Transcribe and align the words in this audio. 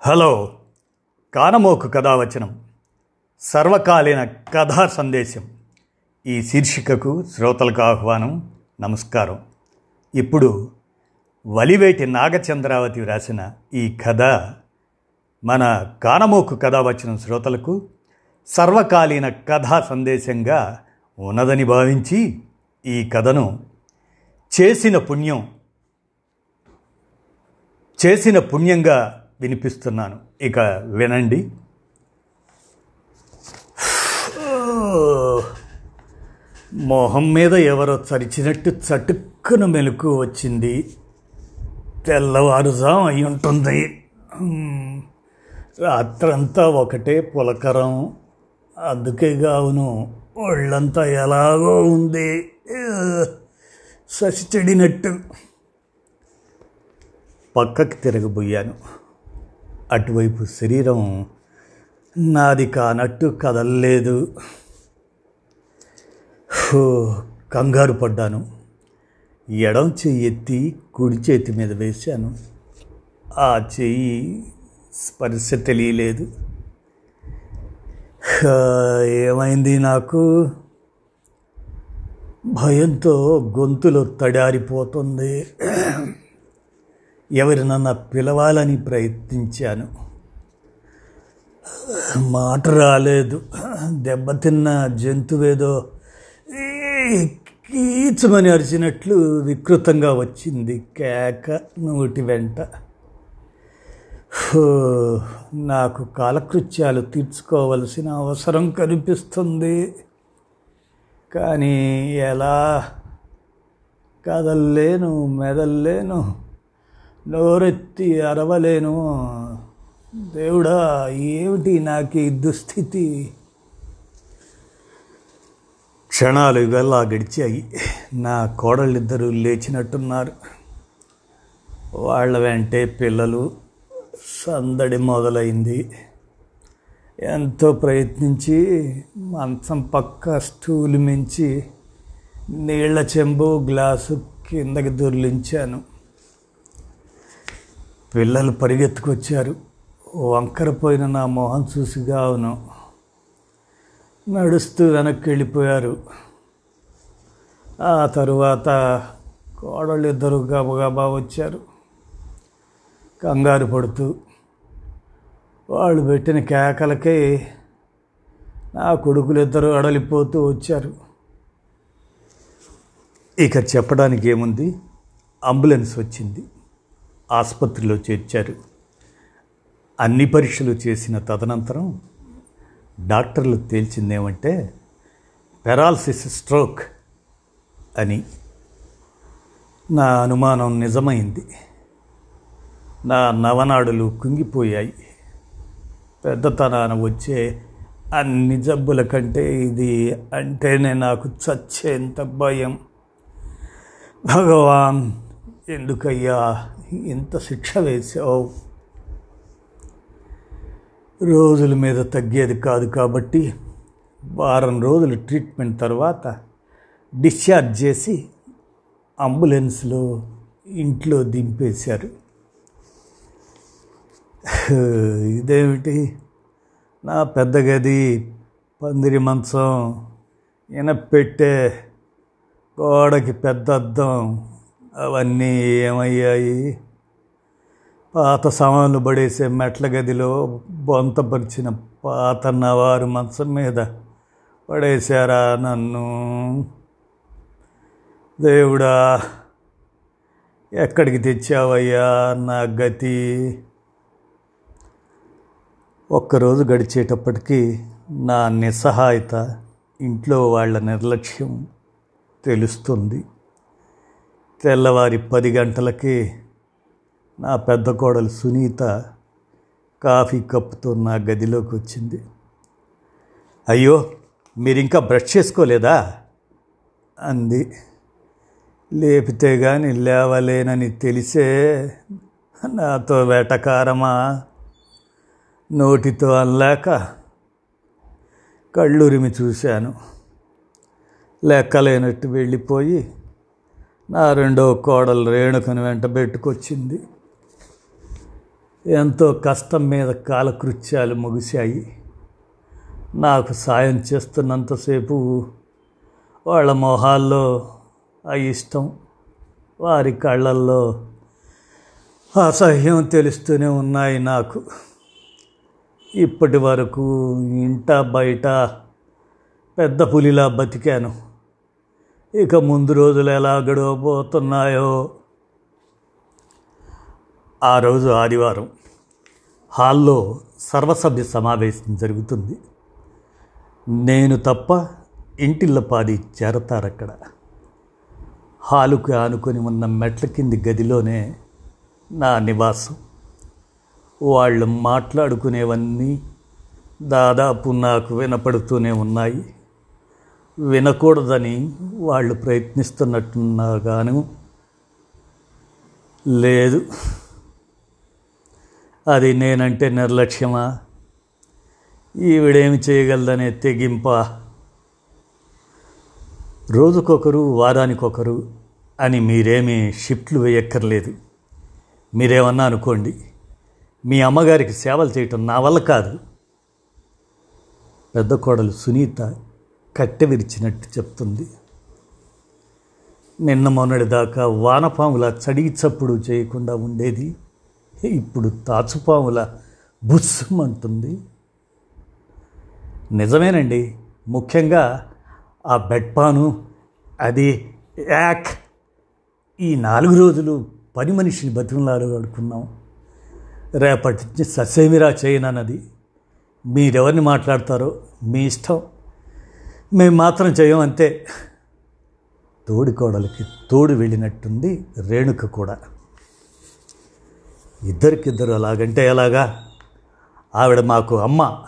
Hello 0.00 0.58
కానమోకు 1.34 1.88
కథావచనం 1.88 2.64
సర్వకాలీన 3.40 4.24
కథా 4.24 4.86
సందేశం. 4.86 5.50
ఈ 6.26 6.42
శీర్షికకు 6.42 7.24
శ్రోతలకు 7.24 7.82
ఆహ్వానం 7.82 8.52
నమస్కారం. 8.80 9.42
ఇప్పుడు 10.14 10.70
వలివేటి 11.46 12.06
నాగచంద్రావతి 12.06 13.00
వ్రాసిన 13.00 13.52
ఈ 13.74 13.98
కథ 14.06 14.22
మన 15.44 15.92
కానమోకు 16.02 16.56
కథావచనం 16.56 17.18
శ్రోతలకు 17.18 17.88
సర్వకాలీన 18.46 19.28
కథా 19.28 19.80
సందేశంగా 19.80 20.84
ఉన్నదని 21.18 21.64
భావించి 21.64 22.40
ఈ 22.86 23.08
కథను 23.08 23.66
చేసిన 24.60 24.98
పుణ్యం 24.98 25.48
చేసిన 28.06 28.38
పుణ్యంగా 28.38 29.22
వినిపిస్తున్నాను. 29.40 30.18
ఇక 30.40 30.58
వినండి. 30.84 31.50
మొహం 36.74 37.34
మీద 37.34 37.54
ఎవరో 37.54 38.04
చరిచినట్టు 38.14 38.70
చటుక్కున 38.70 39.64
మెలకు 39.64 40.16
వచ్చింది. 40.16 40.96
తెల్లవారుజాం 42.06 43.04
అయి 43.04 43.24
ఉంటుంది. 43.24 44.04
రాత్రంతా 45.78 46.68
ఒకటే 46.68 47.20
పులకరం. 47.20 48.16
అందుకే 48.78 49.34
గావును 49.34 50.16
ఒళ్ళంతా 50.36 51.04
ఎలాగో 51.04 51.82
ఉంది. 51.82 52.52
ససి 54.08 54.58
చెడినట్టు. 54.58 55.18
పక్కకి 57.56 57.96
తిరగబోయాను. 57.96 59.05
అటువైపు 59.92 60.44
శరీరం 60.44 61.26
నాది 62.18 62.66
కానట్టు 62.66 63.38
కదలలేదు. 63.42 64.36
కంగారు 67.52 67.92
పడ్డాను. 67.92 68.50
ఎడం 69.50 69.88
చెయ్యి 69.88 70.24
ఎత్తి 70.24 70.78
కుడి 70.94 71.16
చేతి 71.16 71.52
మీద 71.52 71.72
వేశాను. 71.72 72.36
ఆ 73.38 73.68
చెయ్యి 73.80 74.52
స్పర్శ 74.92 75.54
తెలియలేదు. 75.54 76.32
ఏమైంది 79.04 79.78
నాకు? 79.78 80.50
భయంతో 82.46 83.40
గొంతులో 83.58 84.04
తడారిపోతుంది. 84.04 85.46
ఎవరినన్నా 87.32 87.92
పిలవాలని 87.92 88.76
ప్రయత్నించాను. 88.76 90.06
మాట 92.18 92.68
రాలేదు. 92.68 93.42
దెబ్బతిన్న 93.90 94.86
జంతువేదో 94.94 95.88
కీచమని 97.40 98.50
అరిచినట్లు 98.50 99.14
వికృతంగా 99.40 100.12
వచ్చింది 100.12 100.84
కేక 100.96 101.50
నోటి 101.78 102.22
వెంట. 102.22 102.60
హో, 104.30 105.20
నాకు 105.54 106.04
కాలకృత్యాలు 106.04 107.00
తీర్చుకోవలసిన 107.00 108.08
అవసరం 108.08 108.70
కనిపిస్తుంది. 108.70 109.94
కానీ 111.34 112.12
ఎలా? 112.16 112.84
కదల్లేను 114.26 115.26
మెదల్లేను. 115.26 116.45
నోరెత్తి 117.28 118.20
అరవలేను. 118.20 118.92
దేవుడా 120.14 121.08
ఏమిటి 121.08 121.78
నాకు 121.78 122.18
ఈ 122.18 122.28
దుస్థితి? 122.28 123.32
క్షణాలు 126.08 126.60
ఇవెల్లా 126.60 127.00
గడిచాయి. 127.00 127.76
నా 128.14 128.46
కోడళ్ళిద్దరూ 128.46 129.30
లేచినట్టున్నారు. 129.30 130.32
వాళ్ళ 131.94 132.38
వెంటే 132.38 132.84
పిల్లలు 132.84 133.52
సందడి 134.46 134.96
మొదలైంది. 134.96 135.90
ఎంతో 137.20 137.72
ప్రయత్నించి 137.72 138.58
మంచం 139.16 139.80
పక్క 139.80 140.38
స్టూలు 140.38 140.98
మించి 140.98 141.64
నీళ్ళ 142.50 143.08
చెంబు 143.18 143.66
గ్లాసు 143.70 144.20
కిందకి 144.48 144.88
దొర్లించాను. 144.88 145.95
పిల్లలు 148.16 148.52
పరిగెత్తుకొచ్చారు. 148.52 149.54
వంకరపోయిన 150.16 151.06
నా 151.06 151.26
మొహం 151.26 151.68
చూసిగా 151.78 152.20
అవును. 152.20 152.68
నడుస్తూ 154.28 154.86
వెనక్కి 154.86 155.30
వెళ్ళిపోయారు 155.30 155.96
ఆ 157.82 158.06
తరువాత 158.06 158.68
కోడళ్ళు 159.58 160.08
ఇద్దరు 160.08 160.36
గబగబా 160.36 161.08
వచ్చారు. 161.08 161.60
కంగారు 163.22 163.66
పడుతూ 163.66 164.14
వాళ్ళు 165.70 166.02
పెట్టిన 166.02 166.38
కేకలకి 166.38 167.46
నా 168.74 168.94
కొడుకులు 168.94 169.40
ఇద్దరు 169.40 169.66
అడలిపోతూ 169.66 170.46
వచ్చారు. 170.46 170.94
ఇక 173.38 173.56
చెప్పడానికి 173.56 174.28
ఏముంది? 174.28 174.78
అంబులెన్స్ 175.44 175.98
వచ్చింది. 175.98 176.44
ఆసుపత్రిలో 177.32 177.94
చేర్చారు. 177.94 178.54
అన్ని 180.00 180.26
పరీక్షలు 180.26 180.70
చేసిన 180.70 181.18
తదనంతరం 181.18 182.00
డాక్టర్లు 183.06 183.56
తేల్చిందేమంటే 183.56 184.74
పెరాలసిస్ 185.66 186.28
స్ట్రోక్ 186.28 186.82
అని 187.98 188.24
నా 189.90 190.22
అనుమానం 190.22 190.80
నిజమైంది. 190.80 191.46
నా 193.04 193.30
నవనాడులు 193.30 194.18
కుంగిపోయాయి. 194.22 194.94
పెద్దతనాన 196.24 197.00
వచ్చే 197.00 197.62
అన్ని 198.14 198.62
జబ్బుల 198.62 199.02
కంటే 199.02 199.62
ఇది 199.62 200.22
అంటేనే 200.34 200.92
నాకు 200.92 201.28
చచ్చేంత 201.28 202.20
భయం. 202.20 202.78
భగవాన్ 204.26 205.12
ఎందుకయ్యా? 205.68 206.70
ఇంత 206.92 207.38
శిక్ష 207.38 207.78
వేసావు 207.78 208.50
రోజుల 211.24 211.74
మీద 211.74 212.06
తగ్గేది 212.06 212.60
కాదు 212.60 212.90
కాబట్టి 212.90 213.54
వారం 214.24 214.82
రోజులు 214.82 215.14
ట్రీట్మెంట్ 215.14 215.80
తర్వాత 215.80 216.36
డిశ్చార్జ్ 217.20 217.84
చేసి 217.84 218.26
అంబులెన్స్లో 219.20 220.30
ఇంట్లో 220.66 221.22
దింపేశారు. 221.22 222.26
ఇదేమిటి? 225.14 226.18
నా 227.04 227.22
పెద్ద 227.22 227.56
గది 227.56 228.34
పందిరి 228.82 229.18
మంచం 229.18 230.06
ఇనపెట్టే 230.70 231.72
గోడకి 232.80 233.32
పెద్ద 233.32 233.70
అద్దం 233.70 234.52
అవన్నీ 234.96 235.62
ఏమయ్యాయి? 235.62 236.78
పాత 238.14 238.48
సామాన్లు 238.48 238.98
పడేసే 238.98 239.48
మెట్ల 239.48 239.86
గదిలో 239.86 240.60
బొంతపరిచిన 240.70 241.68
పాత 242.04 242.46
నవారు 242.46 243.06
మంచం 243.06 243.54
మీద 243.54 243.86
పడేశారా 244.70 245.56
నన్ను? 245.56 246.66
దేవుడా 248.40 249.22
ఎక్కడికి 250.72 251.18
తెచ్చావయ్యా 251.18 252.34
నా 252.38 252.60
గతి? 252.60 253.58
ఒక్కరోజు 256.10 256.64
గడిచేటప్పటికీ 256.64 257.78
నా 258.10 258.48
నిస్సహాయత 258.48 259.62
ఇంట్లో 260.00 260.50
వాళ్ళ 260.50 260.78
నిర్లక్ష్యం 260.78 261.66
తెలుస్తుంది. 262.44 263.24
తెల్లవారి 264.62 265.18
పది 265.18 265.58
గంటలకి 265.58 266.34
నా 267.40 267.56
పెద్ద 267.56 267.90
కోడలు 267.90 268.28
సునీత 268.28 269.04
కాఫీ 270.02 270.40
కప్పుతో 270.40 270.94
నా 270.94 271.14
గదిలోకి 271.14 271.74
వచ్చింది. 271.76 272.22
అయ్యో 273.68 274.12
మీరు 274.58 274.78
ఇంకా 274.78 274.98
బ్రష్ 274.98 275.36
చేసుకోలేదా? 275.36 276.14
అంది. 277.18 277.76
లేపితే 278.92 279.58
కానీ 279.58 279.92
లేవలేనని 279.92 280.90
తెలిసే 280.90 281.46
నాతో 282.74 283.24
వేటకారమా? 283.24 284.42
నోటితో 285.72 286.32
అల్లాక 286.32 287.08
కళ్ళురిమి 288.74 289.32
చూశాను. 289.42 289.94
లెక్కలేనట్టు 291.44 292.28
వెళ్ళిపోయి 292.28 293.12
నా 294.10 294.32
రెండో 294.32 294.74
కోడలు 294.74 295.30
రేణుకను 295.30 295.84
వెంట 295.84 296.06
పెట్టుకొచ్చింది. 296.06 297.02
ఎంతో 298.86 299.32
కష్టం 299.32 299.88
మీద 299.88 300.08
కాలకృత్యాలు 300.08 301.14
ముగిశాయి. 301.14 302.02
నాకు 303.14 303.52
సాయం 303.52 303.96
చేస్తున్నంతసేపు 303.96 305.46
వాళ్ళ 306.46 306.72
మొహాల్లో 306.72 307.74
ఆ 308.30 308.34
ఇష్టం 308.34 308.98
వారి 309.80 310.12
కళ్ళల్లో 310.12 311.06
అసహ్యం 312.46 313.04
తెలుస్తూనే 313.04 313.66
ఉన్నాయి 313.66 314.18
నాకు. 314.18 314.62
ఇప్పటి 316.14 316.56
వరకు 316.56 317.32
ఇంట 317.40 317.92
బయట 317.92 318.46
పెద్ద 319.78 320.02
పులిలా 320.02 320.48
బతికాను. 320.48 321.25
ఇక 322.36 322.54
ముందు 322.54 322.92
రోజులు 322.92 323.30
ఎలా 323.30 323.56
గడవబోతున్నాయో. 323.56 325.10
ఆ 327.62 327.78
రోజు 327.78 328.08
ఆదివారం 328.08 328.68
హాల్లో 329.70 330.40
సర్వసభ్య 330.58 331.24
సమావేశం 331.24 331.96
జరుగుతుంది. 331.96 332.58
నేను 333.88 334.36
తప్ప 334.36 334.88
ఇంటిల్లపాది 335.40 336.24
చేరతారక్కడ. 336.42 337.10
హాలుకి 338.60 339.12
ఆనుకొని 339.12 339.58
ఉన్న 339.58 339.86
మెట్ల 339.86 340.26
కింది 340.26 340.62
గదిలోనే 340.68 341.36
నా 342.12 342.38
నివాసం. 342.38 342.96
వాళ్ళు 344.22 344.66
మాట్లాడుకునేవన్నీ 344.66 346.22
దాదాపు 347.02 347.70
నాకు 347.70 348.18
వినపడుతూనే 348.18 348.92
ఉన్నాయి. 348.92 349.55
వినకూడదని 350.58 351.72
వాళ్ళు 351.94 352.34
ప్రయత్నిస్తున్నట్టున్నారు 352.34 353.84
గాను 353.84 354.34
లేదు. 356.28 356.86
అది 359.08 359.32
నేనంటే 359.32 359.88
నిర్లక్ష్యమా? 359.88 360.78
ఈవిడేమి 362.16 362.78
చేయగలదనే 362.78 363.50
తెగింప? 363.50 364.08
రోజుకొకరు 366.70 367.38
వారానికొకరు 367.38 368.52
అని 369.00 369.20
మీరేమీ 369.20 369.92
షిఫ్ట్లు 369.92 370.40
వేయక్కర్లేదు. 370.40 371.14
మీరేమన్నా 372.14 372.64
అనుకోండి 372.64 373.24
మీ 374.06 374.20
అమ్మగారికి 374.20 374.72
సేవలు 374.72 375.08
చేయటం 375.08 375.46
నా 375.46 375.60
వల్ల 375.60 375.78
కాదు. 375.78 376.18
పెద్ద 378.14 378.34
కోడలు 378.34 378.70
సునీత 378.70 379.36
కట్టె 379.96 380.26
విరిచినట్టు 380.26 380.98
చెప్తుంది. 380.98 381.48
నిన్న 383.40 383.68
మొన్నటి 383.68 384.04
దాకా 384.04 384.46
వానపాముల 384.46 385.24
చడిగి 385.24 385.76
చప్పుడు 385.86 386.14
చేయకుండా 386.14 386.74
ఉండేది. 386.74 387.36
ఇప్పుడు 388.04 388.48
తాచుపాముల 388.48 389.48
బుస్సమంటుంది. 390.04 391.20
నిజమేనండి. 393.12 393.96
ముఖ్యంగా 394.28 395.12
ఆ 395.66 395.76
బెడ్పాను 395.76 396.64
అది 397.20 397.74
యాక్. 398.10 398.46
ఈ 399.60 399.74
నాలుగు 399.74 400.18
రోజులు 400.18 400.66
పని 400.96 401.12
మనిషిని 401.12 401.54
బతిమలాలు 401.54 402.18
అడుకున్నాం 402.18 402.76
రేపటి 403.74 404.24
నుంచి 404.24 404.44
ససేమిరా 404.44 405.16
చేయనన్నది. 405.24 405.90
మీరెవరిని 406.66 407.20
మాట్లాడతారో 407.20 408.00
మీ 408.22 408.46
ఇష్టం. 408.46 408.82
మేము 409.92 410.16
మాత్రం 410.16 410.48
చేయం 410.48 410.80
అంతే. 410.80 411.26
తోడి 412.68 412.92
కోడలికి 412.92 413.44
తోడు 413.70 413.92
వెళ్ళినట్టుంది 413.92 414.86
రేణుక 414.98 415.46
కూడా. 415.46 415.78
ఇద్దరికిద్దరు 417.82 418.52
అలాగంటే 418.52 419.06
ఎలాగా? 419.06 419.66
ఆవిడ 420.54 420.80
మాకు 420.80 421.18
అమ్మ. 421.18 421.64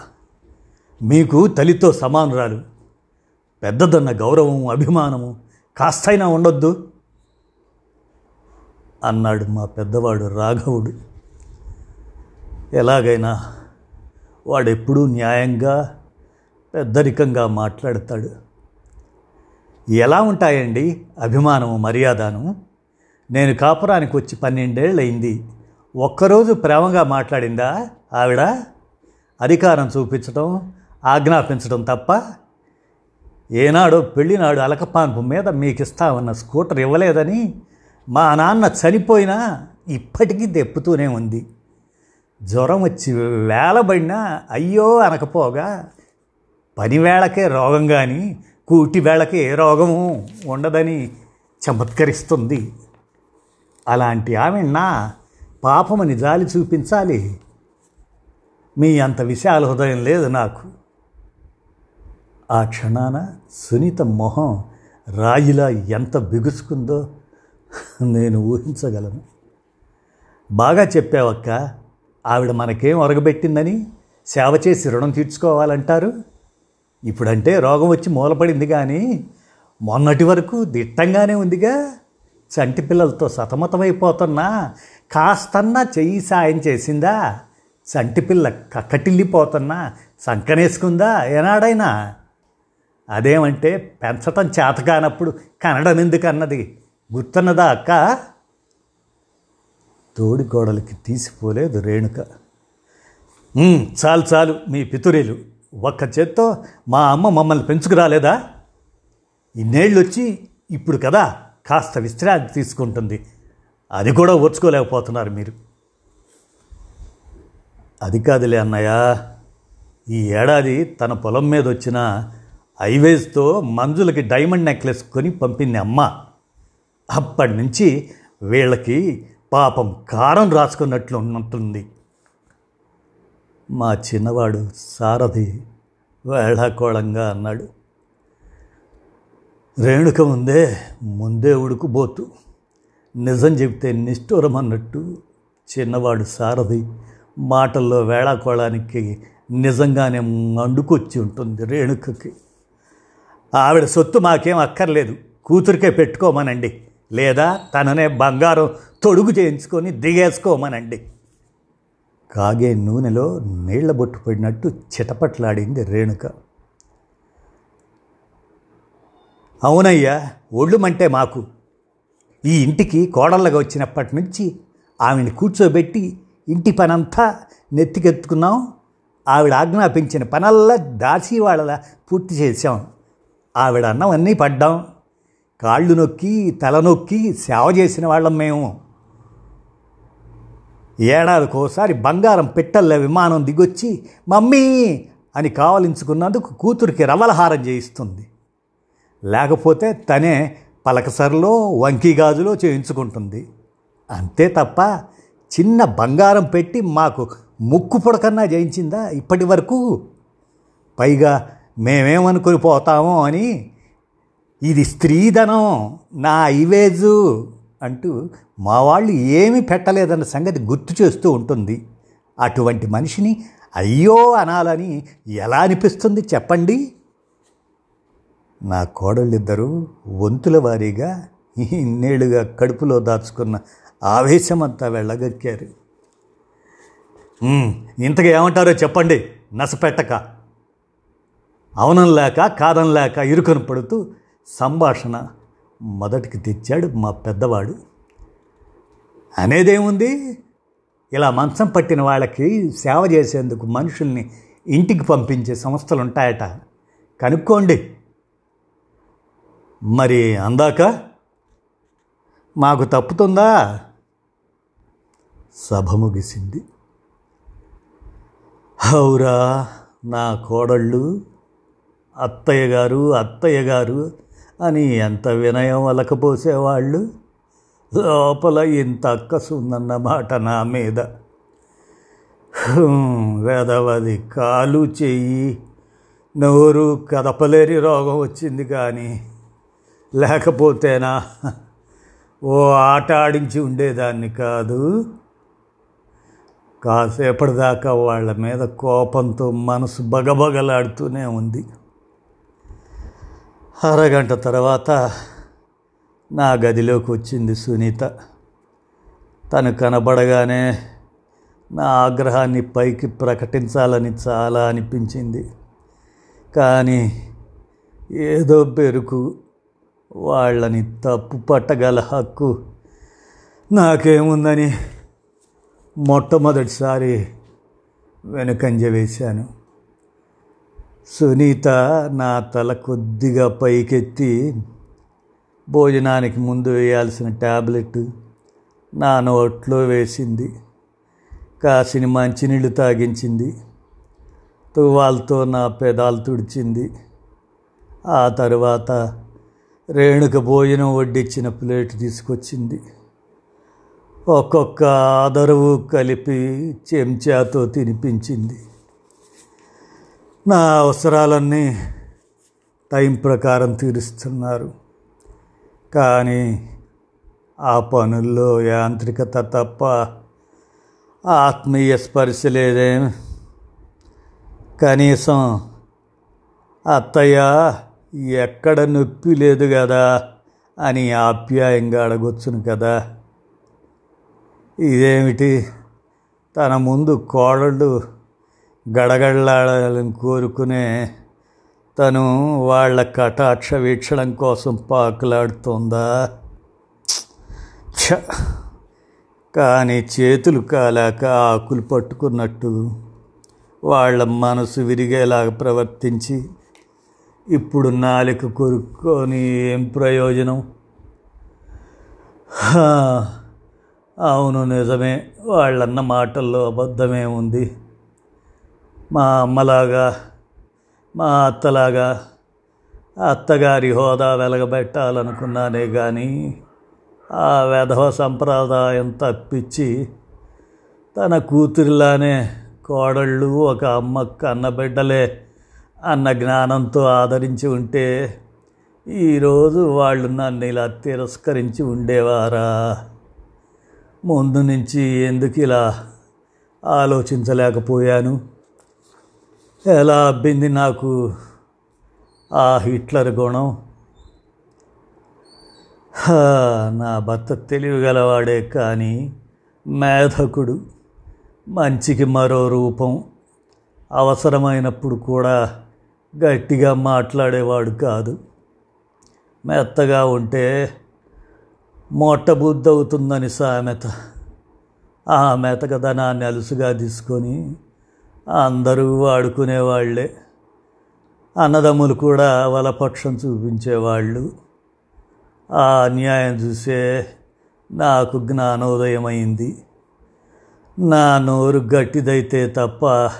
మీకు 1.02 1.46
తల్లితో 1.46 1.92
సమానురాలు. 1.92 2.62
పెద్దదన్న 3.62 4.20
గౌరవం 4.20 4.66
అభిమానము 4.66 5.36
కాస్తైనా 5.76 6.26
ఉండొద్దు. 6.26 6.88
అన్నాడు 9.04 9.44
మా 9.44 9.64
పెద్దవాడు 9.64 10.24
రాఘవుడు. 10.24 10.92
ఎలాగైనా 12.76 13.56
వాడెప్పుడూ 14.46 15.06
న్యాయంగా 15.06 16.02
పెద్దరికంగా 16.74 17.46
మాట్లాడతాడు. 17.46 18.30
ఎలా 19.92 20.22
ఉంటాయండి 20.22 21.06
అభిమానము 21.22 21.76
మర్యాదను? 21.76 22.56
నేను 23.30 23.54
కాపురానికి 23.54 24.16
వచ్చి 24.16 24.36
పన్నెండేళ్ళయింది. 24.36 25.44
ఒక్కరోజు 25.96 26.52
ప్రేమగా 26.52 27.02
మాట్లాడిందా 27.02 27.88
ఆవిడ? 28.12 28.40
అధికారం 29.40 29.90
చూపించడం 29.96 30.72
ఆజ్ఞాపించడం 31.04 31.82
తప్ప? 31.82 32.22
ఏనాడో 33.52 34.00
పెళ్ళినాడు 34.00 34.58
అలకపాన్పు 34.58 35.20
మీద 35.20 35.48
మీకు 35.48 35.82
ఇస్తామన్న 35.82 36.32
స్కూటర్ 36.32 36.80
ఇవ్వలేదని 36.80 37.62
మా 38.08 38.34
నాన్న 38.34 38.70
చనిపోయినా 38.82 39.66
ఇప్పటికీ 39.88 40.46
దెప్పుతూనే 40.46 41.06
ఉంది. 41.06 41.46
జ్వరం 42.42 42.82
వచ్చి 42.82 43.12
వేలబడినా 43.46 44.42
అయ్యో 44.50 44.98
అనకపోగా 44.98 45.88
పనివేళకే 46.78 47.48
రోగం 47.48 47.86
కానీ 47.86 48.38
కూటి 48.68 49.00
వేళకే 49.00 49.38
ఏ 49.38 49.54
రోగము 49.54 50.28
ఉండదని 50.46 51.12
చమత్కరిస్తుంది. 51.62 52.72
అలాంటి 53.88 54.34
ఆమె 54.34 54.62
నా 54.62 55.12
పాపమని 55.64 56.18
జాలి 56.18 56.44
చూపించాలి. 56.44 57.40
మీ 58.78 59.00
అంత 59.00 59.20
విశాల 59.20 59.66
హృదయం 59.66 60.04
లేదు 60.04 60.26
నాకు. 60.26 60.68
ఆ 62.50 62.64
క్షణాన 62.64 63.34
సునీత 63.52 64.02
మొహం 64.02 64.64
రాయిలా 65.16 65.68
ఎంత 65.68 66.18
బిగుసుకుందో 66.18 67.10
నేను 68.02 68.38
ఊహించగలను. 68.38 69.20
బాగా 70.52 70.82
చెప్పావక్క 70.82 71.70
ఆవిడ 72.26 72.50
మనకేం 72.50 72.98
ఒరగబెట్టిందని 72.98 73.86
సేవ 74.26 74.62
చేసి 74.66 74.90
రుణం 74.90 75.10
తీర్చుకోవాలంటారు? 75.10 76.37
ఇప్పుడంటే 77.04 77.58
రోగం 77.60 77.88
వచ్చి 77.88 78.10
మూలపడింది 78.10 78.66
కానీ 78.66 79.30
మొన్నటి 79.82 80.24
వరకు 80.24 80.64
దిట్టంగానే 80.64 81.34
ఉందిగా. 81.34 81.94
చంటి 82.50 82.82
పిల్లలతో 82.82 83.28
సతమతమైపోతున్నా 83.28 84.74
కాస్తన్నా 85.12 85.82
చెయ్యి 85.82 86.20
సాయం 86.20 86.56
చేసిందా? 86.56 87.40
చంటి 87.88 88.20
పిల్ల 88.20 88.48
కక్కటిల్లిపోతున్నా 88.48 89.92
సంకనేసుకుందా 90.20 91.24
ఏనాడైనా? 91.24 92.14
అదేమంటే 93.10 93.98
పెంచటం 94.02 94.46
చేత 94.46 94.80
కానప్పుడు 94.80 95.30
కనడం 95.62 96.00
ఎందుకన్నది 96.00 96.78
గుర్తున్నదా 97.14 97.64
అక్క? 97.64 98.18
తోడి 100.16 100.44
గోడలకి 100.44 100.94
తీసిపోలేదు 101.06 101.78
రేణుక. 101.78 102.26
చాలు 104.04 104.22
చాలు 104.34 104.60
మీ 104.70 104.84
పితురేలు. 104.84 105.57
ఒక్క 105.74 106.18
చేత్తో 106.18 106.64
మా 106.88 107.10
అమ్మ 107.10 107.28
మమ్మల్ని 107.28 107.66
పెంచుకురాలేదా? 107.66 108.42
ఇన్నేళ్ళు 109.56 110.00
వచ్చి 110.00 110.38
ఇప్పుడు 110.70 110.96
కదా 110.96 111.36
కాస్త 111.66 111.98
విశ్రాంతి 111.98 112.52
తీసుకుంటుంది. 112.52 113.26
అది 113.92 114.12
కూడా 114.12 114.34
ఓర్చుకోలేకపోతున్నారు 114.34 115.30
మీరు. 115.30 115.52
అది 118.02 118.20
కాదులే 118.20 118.56
అన్నయ్య. 118.56 119.16
ఈ 120.08 120.28
ఏడాది 120.28 120.84
తన 120.84 121.12
పొలం 121.12 121.50
మీద 121.50 121.68
వచ్చిన 121.68 122.30
హైవేస్తో 122.80 123.60
మంజులకి 123.60 124.22
డైమండ్ 124.22 124.64
నెక్లెస్ 124.64 125.04
కొని 125.04 125.30
పంపింది 125.30 125.78
అమ్మ. 125.78 126.20
అప్పటి 127.10 127.52
నుంచి 127.52 128.10
వీళ్ళకి 128.42 129.26
పాపం 129.52 129.96
కారం 130.08 130.50
రాసుకున్నట్లు 130.50 131.18
ఉన్నట్టుంది 131.18 131.86
మా 133.70 133.94
చిన్నవాడు 133.94 134.68
సారథి 134.76 135.62
వేళాకోళంగా 136.26 137.30
అన్నాడు. 137.30 137.68
రేణుక 139.78 140.20
ముందే 140.20 140.76
ముందే 141.02 141.54
ఉడుకుబోతు 141.54 142.26
నిజం 143.16 143.48
చెబితే 143.48 143.92
నిష్ఠూరం 143.92 144.56
అన్నట్టు 144.56 145.18
చిన్నవాడు 145.78 146.24
సారథి 146.24 146.86
మాటల్లో 147.38 148.02
వేళాకోళానికి 148.02 149.22
నిజంగానే 149.50 150.20
మండుకొచ్చి 150.54 151.20
ఉంటుంది 151.20 151.64
రేణుకకి. 151.64 152.32
ఆవిడ 153.54 153.84
సొత్తు 153.84 154.18
మాకేం 154.18 154.58
అక్కర్లేదు 154.58 155.16
కూతురికే 155.44 155.90
పెట్టుకోమనండి. 155.90 156.82
లేదా 157.12 157.60
తననే 157.74 158.08
బంగారం 158.08 158.70
తొడుగు 159.02 159.30
చేయించుకొని 159.30 159.90
దిగేసుకోమనండి. 159.90 161.12
కాగే 162.32 162.74
నూనెలో 162.74 163.38
నీళ్ళ 163.38 163.92
బొట్టు 163.92 164.18
పడినట్టు 164.18 164.68
చిటపట్లాడింది 164.68 165.84
రేణుక. 165.84 166.26
అవునయ్యా 169.64 170.30
ఒళ్ళుమంటే 170.52 171.08
మాకు. 171.08 171.44
ఈ 172.44 172.62
ఇంటికి 172.62 173.06
కోడళ్ళగా 173.06 173.58
వచ్చినప్పటి 173.58 174.16
నుంచి 174.16 174.60
ఆవిడ 175.00 175.32
కూర్చోబెట్టి 175.32 176.20
ఇంటి 176.48 176.70
పనంతా 176.70 177.34
నెత్తికెత్తుకున్నాం. 177.72 178.72
ఆవిడ 179.28 179.54
ఆజ్ఞాపించిన 179.54 180.22
పనల్లా 180.22 180.76
దాసి 180.76 181.40
వాళ్ళ 181.40 181.78
పూర్తి 182.12 182.34
చేశాం. 182.34 182.86
ఆవిడ 183.56 183.84
అన్నం 183.84 184.10
అన్నీ 184.10 184.34
పడ్డాం. 184.34 184.86
కాళ్ళు 185.60 185.94
నొక్కి 185.94 186.50
తల 186.50 186.80
నొక్కి 186.80 187.32
సేవ 187.32 187.74
చేసిన 187.76 188.06
వాళ్ళం 188.06 188.36
మేము. 188.36 188.87
ఏడాదికోసారి 191.00 191.94
బంగారం 191.94 192.46
పెట్టల్ల 192.46 192.96
విమానం 192.96 193.46
దిగొచ్చి 193.46 194.02
మమ్మీ 194.28 195.04
అని 195.36 195.48
కావలించుకున్నందుకు 195.48 196.54
కూతురికి 196.54 197.04
రవలహారం 197.04 197.60
చేయిస్తుంది. 197.60 198.26
లేకపోతే 199.24 199.92
తనే 199.92 200.56
పలకసరలో 200.86 201.70
వంకీ 201.70 202.14
గాజులో 202.14 202.54
చేయించుకుంటుంది. 202.54 203.48
అంతే 204.10 204.48
తప్ప 204.48 204.80
చిన్న 205.60 205.84
బంగారం 205.84 206.44
పెట్టి 206.44 206.80
మాకు 206.80 207.30
ముక్కు 207.60 207.98
పుడకన్నా 207.98 208.44
చేయించిందా 208.44 209.08
ఇప్పటి 209.08 209.44
వరకు 209.44 210.06
పైగా 210.98 211.50
మేమేమనుకుని 211.78 212.58
పోతామో 212.58 213.24
అని 213.24 213.70
ఇది 214.62 214.84
స్త్రీధనం 214.84 215.98
నా 216.14 216.48
ఐవేజు 216.48 217.46
అంటూ 217.82 218.30
మా 218.60 218.80
వాళ్ళు 218.82 219.12
ఏమీ 219.12 219.60
పెట్టలేదన్న 219.60 220.24
సంగతి 220.34 220.60
గుర్తు 220.60 221.02
చేస్తూ 221.02 221.30
ఉంటుంది. 221.30 221.76
అటువంటి 222.40 222.86
మనిషిని 222.86 223.32
అయ్యో 223.76 224.32
అనాలని 224.32 224.90
ఎలా 225.26 225.58
అనిపిస్తుంది 225.58 226.20
చెప్పండి? 226.34 226.92
నా 228.62 228.84
కోడళ్ళిద్దరూ 228.84 229.86
వంతుల 230.06 230.58
వారీగా 230.58 231.10
ఇన్నేళ్ళుగా 231.72 232.42
కడుపులో 232.60 232.98
దాచుకున్న 233.00 233.56
ఆవేశమంతా 234.02 234.88
వెళ్ళగక్కారు. 234.88 235.68
ఇంతగా 238.02 238.30
ఏమంటారో 238.38 238.70
చెప్పండి 238.70 239.18
నసపెట్టక. 239.54 240.12
అవునం 241.76 242.14
లేక 242.14 242.46
కాదం 242.46 242.94
లేక 242.94 243.18
ఇరుకను 243.18 243.60
పడుతూ 243.60 243.96
సంభాషణ 244.46 245.16
మొదటికి 245.82 246.38
తెచ్చాడు 246.38 246.86
మా 246.86 247.10
పెద్దవాడు. 247.10 247.74
అనేదేముంది? 249.38 250.38
ఇలా 251.12 251.30
మంచం 251.30 251.66
పట్టిన 251.66 252.02
వాళ్ళకి 252.02 252.70
సేవ 252.70 253.08
చేసేందుకు 253.12 253.66
మనుషుల్ని 253.66 254.30
ఇంటికి 254.66 255.04
పంపించే 255.04 255.54
సంస్థలు 255.54 256.00
ఉంటాయట 256.00 256.42
కనుక్కోండి. 257.20 257.96
మరి 259.82 260.36
అందాక? 260.36 261.00
మాకు 262.56 262.84
తప్పుతుందా? 262.84 263.80
సభ 265.54 265.90
ముగిసింది. 265.90 266.64
హౌరా 268.78 269.68
నా 270.04 270.34
కోడళ్ళు 270.34 271.26
అత్తయ్య 272.18 272.66
గారు 272.66 273.14
అత్తయ్య 273.14 273.60
గారు 273.60 274.12
అని 274.62 274.96
ఎంత 274.96 275.28
వినయం 275.28 275.84
వలకపోసేవాళ్ళు 275.84 277.08
లోపల 277.96 278.58
ఇంత 278.58 279.06
అక్కసు 279.06 279.54
ఉందన్నమాట 279.54 280.34
నా 280.34 280.62
మీద. 280.62 281.00
వేదవది 283.44 284.16
కాలు 284.32 284.84
చెయ్యి 284.84 285.62
నోరు 286.36 287.06
కదపలేని 287.10 287.80
రోగం 287.80 288.18
వచ్చింది 288.18 288.64
కానీ 288.64 289.30
లేకపోతేనా? 290.14 291.22
ఓ 292.44 292.70
ఆట 292.70 293.12
ఆడించి 293.12 293.60
ఉండేదాన్ని 293.60 294.30
కాదు. 294.30 295.04
కాసేపటిదాకా 296.82 297.92
వాళ్ళ 297.92 298.32
మీద 298.32 298.60
కోపంతో 298.60 299.50
మనసు 299.50 300.02
బగబగలాడుతూనే 300.02 301.26
ఉంది. 301.26 301.64
అరగంట 303.84 304.32
తర్వాత 304.32 304.90
నా 306.32 306.52
గదిలోకి 306.52 307.10
వచ్చింది 307.10 307.54
సునీత. 307.54 308.00
తను 309.52 309.74
కనబడగానే 309.74 310.78
నా 311.72 311.84
ఆగ్రహాన్ని 311.84 312.60
పైకి 312.60 313.06
ప్రకటించాలని 313.06 314.12
చాలా 314.28 314.68
అనిపించింది. 314.68 315.50
కానీ 316.56 317.28
ఏదో 318.10 318.64
బెరుకు 318.64 319.34
వాళ్ళని 320.16 320.96
తప్పు 321.04 321.36
పట్టగల 321.36 322.00
హక్కు 322.00 322.64
నాకేముందని 323.72 324.74
మొట్టమొదటిసారి 325.98 327.28
వెనుకంజ 328.24 328.84
వేశాను. 328.84 329.48
సునీత 331.12 331.68
నా 332.12 332.40
తల 332.40 332.72
కొద్దిగా 332.72 333.48
పైకెత్తి 333.48 334.62
భోజనానికి 335.68 336.40
ముందు 336.40 336.68
వేయాల్సిన 336.68 337.28
ట్యాబ్లెట్ 337.28 338.06
నా 338.94 339.20
నోట్లో 339.20 339.76
వేసింది. 339.76 340.54
కాసిని 341.62 342.06
మంచినీళ్ళు 342.06 342.68
తాగించింది. 342.68 343.56
తువ్వాలతో 344.76 345.44
నా 345.44 345.68
పెదాలు 345.68 346.24
తుడిచింది. 346.24 346.90
ఆ 348.06 348.28
తర్వాత 348.28 348.90
రేణుక 349.90 350.36
భోజనం 350.36 350.96
వడ్డించిన 350.96 351.48
ప్లేట్ 351.48 351.92
తీసుకొచ్చింది. 351.92 352.80
ఒక్కొక్క 354.28 354.84
ఆదరవు 354.84 355.82
కలిపి 355.82 356.76
చెంచాతో 356.94 357.66
తినిపించింది. 357.66 358.58
నా 360.48 360.78
అవసరాలన్నీ 360.78 361.78
టైం 362.92 363.14
ప్రకారం 363.14 363.74
తీరుస్తున్నారు. 363.74 364.72
కానీ 365.94 366.70
ఆ 367.60 367.80
పనుల్లో 367.80 368.60
యాంత్రికత 368.60 369.38
తప్ప 369.38 369.84
ఆత్మీయ 371.28 371.96
స్పర్శ 371.96 372.46
లేదే? 372.46 373.10
కనీసం 374.82 375.70
అత్తయ్య 376.94 377.74
ఎక్కడ 378.26 378.80
నొప్పి 378.80 379.34
లేదు 379.34 379.74
కదా 379.74 380.28
అని 380.78 381.12
ఆప్యాయంగా 381.12 382.04
అడగొచ్చును 382.04 382.62
కదా. 382.62 383.16
ఇదేమిటి? 384.78 385.66
తన 386.56 386.76
ముందు 386.76 387.26
కోడళ్ళు 387.30 388.17
గడగడలాడాలని 388.96 390.12
కోరుకునే 390.12 391.10
తను 391.98 392.22
వాళ్ళ 392.60 393.02
కటాక్ష 393.02 393.74
వీక్షణం 393.74 394.34
కోసం 394.34 394.74
పాకులాడుతుందా? 394.90 396.28
ఛ! 398.00 398.16
కానీ 399.56 400.08
చేతులు 400.20 400.60
కాలాక 400.60 401.24
ఆకులు 401.24 401.82
పట్టుకున్నట్టు 401.82 402.90
వాళ్ళ 403.84 404.24
మనసు 404.24 404.80
విరిగేలాగా 404.80 405.50
ప్రవర్తించి 405.50 406.48
ఇప్పుడు 407.48 407.88
నాలుక 407.88 408.46
కొరుక్కొని 408.46 409.42
ఏం 409.46 409.84
ప్రయోజనం? 409.84 410.58
అవును 414.18 414.64
నిజమే. 414.64 415.26
వాళ్ళన్న 415.44 416.00
మాటల్లో 416.00 416.66
అబద్ధమే 416.66 417.24
ఉంది. 417.24 417.76
మా 419.12 419.26
అమ్మలాగా 419.42 420.16
మా 421.16 421.46
అత్తలాగా 421.46 422.26
అత్తగారి 423.30 423.92
హోదా 423.92 424.34
వెలగబెట్టాలనుకున్నానే 424.34 425.86
కానీ 425.86 426.58
ఆ 427.32 427.62
వెధవ 427.62 428.10
సంప్రదాయం 428.10 429.10
తప్పించి 429.10 430.08
తన 431.16 431.38
కూతురిలానే 431.38 432.50
కోడళ్ళు 432.84 433.46
ఒక 433.46 433.84
అమ్మ 433.84 434.22
కన్నబిడ్డలే 434.22 435.46
అన్న 436.04 436.32
జ్ఞానంతో 436.32 437.04
ఆదరించి 437.04 437.66
ఉంటే 437.68 438.38
ఈరోజు 439.06 439.78
వాళ్ళు 439.78 440.28
నన్ను 440.28 440.64
ఇలా 440.64 440.86
తిరస్కరించి 440.86 441.82
ఉండేవారా? 441.82 442.98
ముందు 444.24 444.58
నుంచి 444.58 445.02
ఎందుకు 445.02 445.60
ఇలా 445.60 446.04
ఆలోచించలేకపోయాను? 446.84 448.57
ఎలా 449.86 450.26
అబ్బింది 450.28 450.68
నాకు 450.68 451.34
ఆ 452.52 452.78
హిట్లర్ 452.78 453.28
గుణం? 453.28 453.78
నా 456.98 457.18
భర్త 457.18 457.54
తెలివిగలవాడే 457.54 458.62
కానీ 458.62 459.36
మేధకుడు 459.86 460.86
మంచికి 461.68 462.24
మరో 462.24 462.68
రూపం 462.68 463.24
అవసరమైనప్పుడు 464.12 465.16
కూడా 465.16 465.80
గట్టిగా 466.36 466.94
మాట్లాడేవాడు 466.94 467.90
కాదు. 467.90 468.38
మెత్తగా 469.66 470.24
ఉంటే 470.24 470.90
మొట్టబుద్ధవుతుందని 472.12 473.48
సామెత. 473.48 474.12
ఆ 475.28 475.54
మెతకదనాన్ని 475.54 476.44
అలుసుగా 476.44 476.92
తీసుకొని 476.92 477.76
అందరూ 478.48 479.18
వాడుకునేవాళ్ళే. 479.18 480.36
అన్నదమ్ములు 481.62 482.14
కూడా 482.14 482.68
వలపక్షం 482.68 483.34
చూపించేవాళ్ళు. 483.34 484.52
ఆ 485.70 486.02
అన్యాయం 486.02 486.54
చూసే 486.54 487.26
నాకు 487.92 488.46
జ్ఞానోదయమైంది. 488.46 489.84
నా 490.98 491.38
నోరు 491.38 491.78
గట్టిదైతే 491.78 492.68
తప్ప 492.68 493.30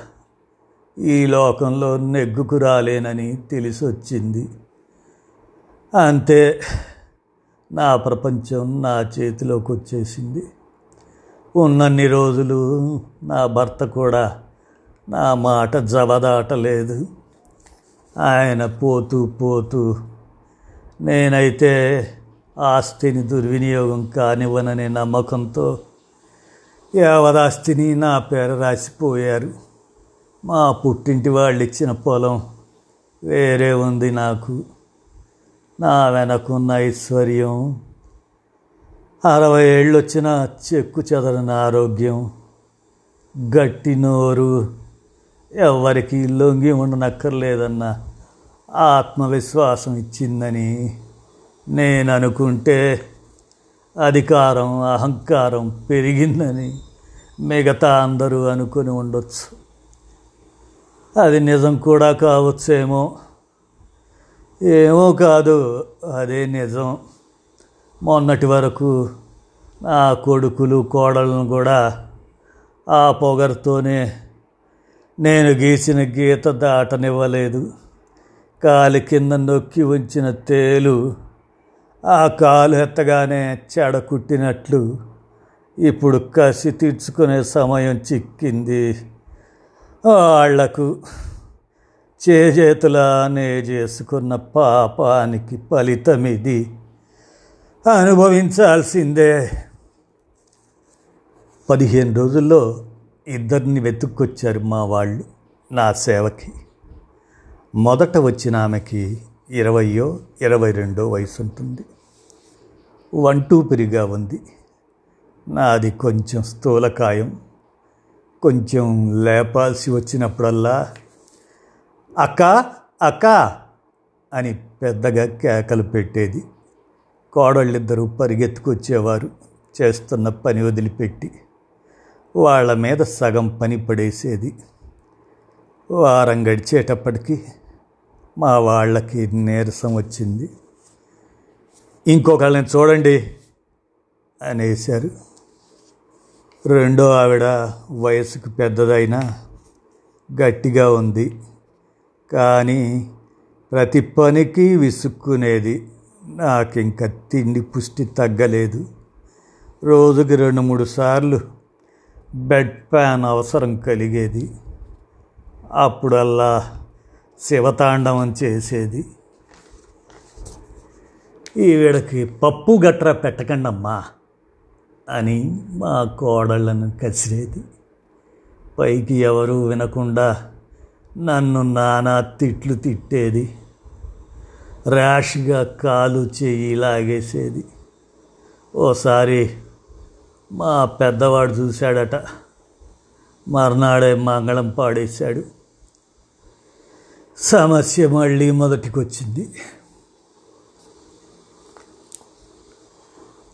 ఈ 1.01 1.27
లోకంలో 1.27 1.97
నెగ్గుకు 1.97 2.57
రాలేనని 2.57 3.37
తెలిసొచ్చింది. 3.37 4.49
అంతే 5.95 6.61
నా 7.73 7.97
ప్రపంచం 7.97 8.83
నా 8.83 9.11
చేతిలోకి 9.19 9.73
వచ్చేసింది 9.73 10.43
ఉన్నన్ని 11.57 12.07
రోజులు 12.07 13.01
నా 13.23 13.47
భర్త 13.47 13.85
కూడా 13.85 14.43
నా 15.09 15.35
మాట 15.35 15.77
జవదాటలేదు 15.77 17.07
ఆయన 18.19 18.67
పోతూ 18.67 19.27
పోతూ 19.27 19.97
నేనైతే 21.01 21.73
ఆస్తిని 22.59 23.23
దుర్వినియోగం 23.23 24.07
కానివ్వననే 24.07 24.89
నమ్మకంతో 24.89 25.79
యావదాస్తిని 26.95 27.95
నా 27.95 28.19
పేర 28.19 28.55
రాసిపోయారు. 28.55 29.55
మా 30.45 30.73
పుట్టింటి 30.73 31.29
వాళ్ళు 31.29 31.65
ఇచ్చిన 31.65 31.91
పొలం 31.91 32.43
వేరే 33.25 33.73
ఉంది 33.73 34.11
నాకు. 34.11 34.65
నా 35.81 36.09
వెనకున్న 36.09 36.73
ఐశ్వర్యం 36.73 37.81
అరవై 39.25 39.65
ఏళ్ళు 39.65 39.99
వచ్చిన 39.99 40.49
చెక్కు 40.75 41.01
చెదరని 41.01 41.53
ఆరోగ్యం 41.53 42.31
గట్టి 43.57 43.95
నోరు 43.95 44.88
ఎవరికి 45.53 46.29
లొంగి 46.29 46.73
ఉండనక్కర్లేదన్న 46.73 48.05
ఆత్మవిశ్వాసం 48.75 49.97
ఇచ్చిందని 49.97 51.01
నేను 51.69 52.13
అనుకుంటే 52.13 53.01
అధికారం 54.05 54.81
అహంకారం 54.81 55.87
పెరిగిందని 55.91 56.79
మిగతా 57.41 58.03
అందరూ 58.03 58.45
అనుకుని 58.45 58.91
ఉండొచ్చు. 58.91 59.59
అది 61.21 61.41
నిజం 61.41 61.77
కూడా 61.77 62.13
కావచ్చేమో? 62.13 63.19
ఏమో 64.63 65.13
కాదు 65.13 65.87
అదే 66.17 66.47
నిజం. 66.47 66.99
మొన్నటి 68.03 68.47
వరకు 68.47 69.11
నా 69.83 70.15
కొడుకులు 70.15 70.83
కోడలను 70.83 71.49
కూడా 71.49 72.09
ఆ 72.91 73.13
పొగరుతోనే 73.13 74.13
నేను 75.21 75.49
గీసిన 75.49 75.99
గీత 75.99 76.49
దాటనివ్వలేదు. 76.49 77.73
కాలి 78.65 79.01
కింద 79.01 79.33
నొక్కి 79.33 79.83
ఉంచిన 79.83 80.31
తేలు 80.31 81.15
ఆ 82.07 82.27
కాలు 82.27 82.77
ఎత్తగానే 82.77 83.59
చెడ 83.79 83.99
కుట్టినట్లు 83.99 84.99
ఇప్పుడు 85.79 86.31
కసి 86.37 86.71
తీర్చుకునే 86.71 87.43
సమయం 87.43 88.01
చిక్కింది. 88.13 88.97
వాళ్ళకు 90.07 91.03
చేజేతులానే 92.29 93.59
చేసుకున్న 93.59 94.37
పాపానికి 94.37 95.61
ఫలితం 95.71 96.27
ఇది 96.27 96.71
అనుభవించాల్సిందే. 97.95 99.51
పదిహేను 101.71 102.15
రోజుల్లో 102.15 102.88
ఇద్దరిని 103.29 103.81
వెతుక్కొచ్చారు 103.81 104.61
మా 104.61 104.85
వాళ్ళు 104.85 105.25
నా 105.73 105.93
సేవకి. 105.93 106.53
మొదట 107.75 108.17
వచ్చిన 108.17 108.57
ఆమెకి 108.57 109.23
ఇరవయో 109.51 110.19
ఇరవై 110.43 110.73
రెండో 110.73 111.09
వయసు 111.09 111.43
ఉంటుంది 111.43 111.85
వంటూపిరిగా 113.15 114.05
ఉంది. 114.05 114.43
నాది 115.49 115.91
కొంచెం 115.91 116.43
స్థూలకాయం. 116.43 117.41
కొంచెం 118.43 119.15
లేపాల్సి 119.25 119.91
వచ్చినప్పుడల్లా 119.91 120.95
అక్క 122.19 122.43
అక్క 123.03 123.27
అని 124.35 124.59
పెద్దగా 124.83 125.37
కేకలు 125.37 125.83
పెట్టేది. 125.83 126.45
కోడళ్ళిద్దరూ 127.33 128.07
పరిగెత్తుకొచ్చేవారు. 128.07 129.31
చేస్తున్న 129.83 130.29
పని 130.29 130.63
వదిలిపెట్టి 130.63 131.31
వాళ్ళ 132.39 132.75
మీద 132.75 132.99
సగం 132.99 133.59
పని 133.59 133.87
పడేసేది. 133.87 134.55
వారం 135.91 136.43
గడిచేటప్పటికి 136.43 137.45
మా 138.39 138.59
వాళ్ళకి 138.59 139.37
నీరసం 139.37 139.95
వచ్చింది. 139.95 140.51
ఇంకొకళ్ళని 142.09 142.67
చూడండి 142.67 143.37
అనేశారు. 144.43 145.11
రెండో 146.67 147.11
ఆవిడ 147.11 147.45
వయసుకు 147.91 148.51
పెద్దదైనా 148.51 149.35
గట్టిగా 150.43 150.93
ఉంది. 150.93 151.43
కానీ 152.33 153.11
ప్రతి 153.73 154.01
పనికి 154.01 154.77
విసుక్కునేది. 154.77 155.89
నాకింక 156.25 157.05
తిండి 157.05 157.61
పుష్టి 157.61 158.05
తగ్గలేదు. 158.05 158.87
రోజుకి 159.85 160.37
రెండు 160.37 160.61
మూడు 160.61 160.85
సార్లు 160.85 161.58
బెడ్ 162.35 162.83
ప్యాన్ 162.93 163.25
అవసరం 163.25 163.77
కలిగేది. 163.77 164.51
అప్పుడల్లా 165.73 166.81
శివతాండవం 167.41 168.35
చేసేది. 168.43 169.05
ఈవిడకి 171.57 172.25
పప్పు 172.25 172.81
గట్రా 172.85 173.13
పెట్టకండి 173.13 173.69
అమ్మా 173.69 174.05
అని 175.09 175.65
మా 175.69 176.05
కోడళ్ళను 176.05 176.93
కసిరేది. 177.05 177.65
పైకి 178.79 179.15
ఎవరూ 179.15 179.67
వినకుండా 179.67 180.51
నన్ను 181.19 181.63
నానా 181.63 182.21
తిట్లు 182.21 182.75
తిట్టేది. 182.75 183.59
ర్యాష్గా 184.89 185.63
కాలు 185.63 186.29
చెయ్యి 186.43 186.75
లాగేసేది. 186.75 187.65
ఓసారి 188.75 189.51
మా 190.53 190.85
పెద్దవాడు 190.85 191.53
చూశాడట. 191.53 192.25
మర్నాడే 193.49 194.15
మంగళం 194.15 194.71
పాడేశాడు. 194.71 195.43
సమస్య 197.37 198.09
మళ్ళీ 198.09 198.51
మొదటికొచ్చింది. 198.51 199.55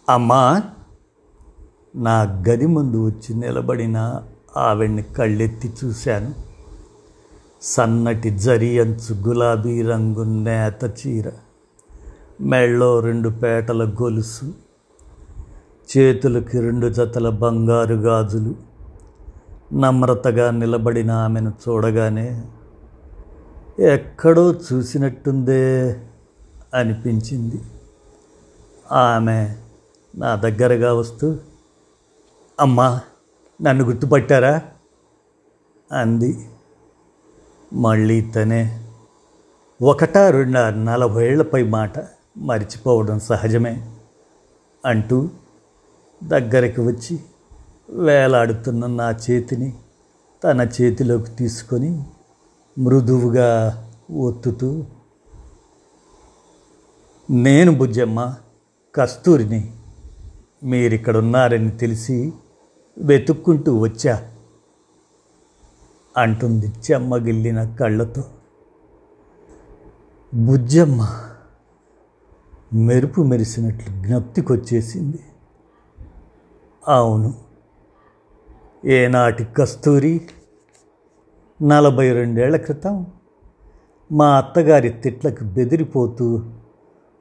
అమ్మా 0.08 0.62
నా 1.96 2.22
గది 2.22 2.66
ముందు 2.66 3.06
వచ్చి 3.06 3.34
నిలబడిన 3.34 4.22
ఆవిడ్ని 4.56 5.02
కళ్ళెత్తి 5.02 5.72
చూశాను. 5.84 6.34
సన్నటి 7.62 8.30
జరి 8.30 8.80
అంచు 8.80 9.14
గులాబీ 9.14 9.82
రంగు 9.82 10.24
నేత 10.24 11.06
చీర 11.06 11.32
మెళ్ళో 12.40 13.00
రెండు 13.00 13.28
పేటల 13.28 13.84
గొలుసు 13.84 14.63
చేతులకి 15.96 16.60
రెండు 16.60 16.88
జతల 16.88 17.28
బంగారు 17.28 17.94
గాజులు. 17.94 18.54
నమ్రతగా 19.74 20.50
నిలబడిన 20.50 21.10
ఆమెను 21.10 21.52
చూడగానే 21.68 22.42
ఎక్కడో 23.78 24.52
చూసినట్టుందే 24.52 25.96
అనిపించింది. 26.74 27.62
ఆమె 28.92 29.54
నా 30.16 30.34
దగ్గరగా 30.34 30.94
వస్తూ 30.94 31.38
అమ్మా 32.60 33.00
నన్ను 33.62 33.84
గుర్తుపట్టారా? 33.84 34.62
అంది. 35.92 36.48
మళ్ళీ 37.72 38.20
తనే 38.20 38.80
ఒకటా 39.82 40.30
రెండా 40.30 40.70
నలభై 40.70 41.26
ఏళ్ళపై 41.26 41.62
మాట 41.62 41.92
మరిచిపోవడం 42.38 43.18
సహజమే 43.18 43.90
అంటూ 44.86 45.28
దగ్గరికి 46.24 46.80
వచ్చి 46.80 47.20
వేలాడుతున్న 47.90 48.86
నా 48.86 49.10
చేతిని 49.10 49.74
తన 50.44 50.68
చేతిలోకి 50.82 51.30
తీసుకొని 51.30 52.02
మృదువుగా 52.78 53.48
ఒత్తుతూ 54.10 54.84
నేను 57.30 57.72
బుజ్జమ్మ 57.72 58.34
కస్తూరిని 58.94 59.72
మీరిక్కడున్నారని 60.62 61.70
తెలిసి 61.70 62.32
వెతుక్కుంటూ 62.98 63.78
వచ్చా 63.78 64.28
అంటుంది 66.16 66.66
చెమ్మగిల్లిన 66.66 67.74
కళ్ళతో. 67.74 68.24
బుజ్జమ్మ 70.34 71.08
మెరుపు 72.74 73.22
మెరిసినట్లు 73.22 74.02
జ్ఞప్తికొచ్చేసింది. 74.02 75.18
అవును. 76.88 77.34
ఏనాటి 78.84 79.44
కస్తూరి 79.44 80.20
నలభై 81.62 82.12
రెండేళ్ళ 82.12 82.56
క్రితం 82.56 83.06
మా 84.12 84.36
అత్తగారి 84.36 84.88
తిట్లకు 84.88 85.44
బెదిరిపోతూ 85.44 86.42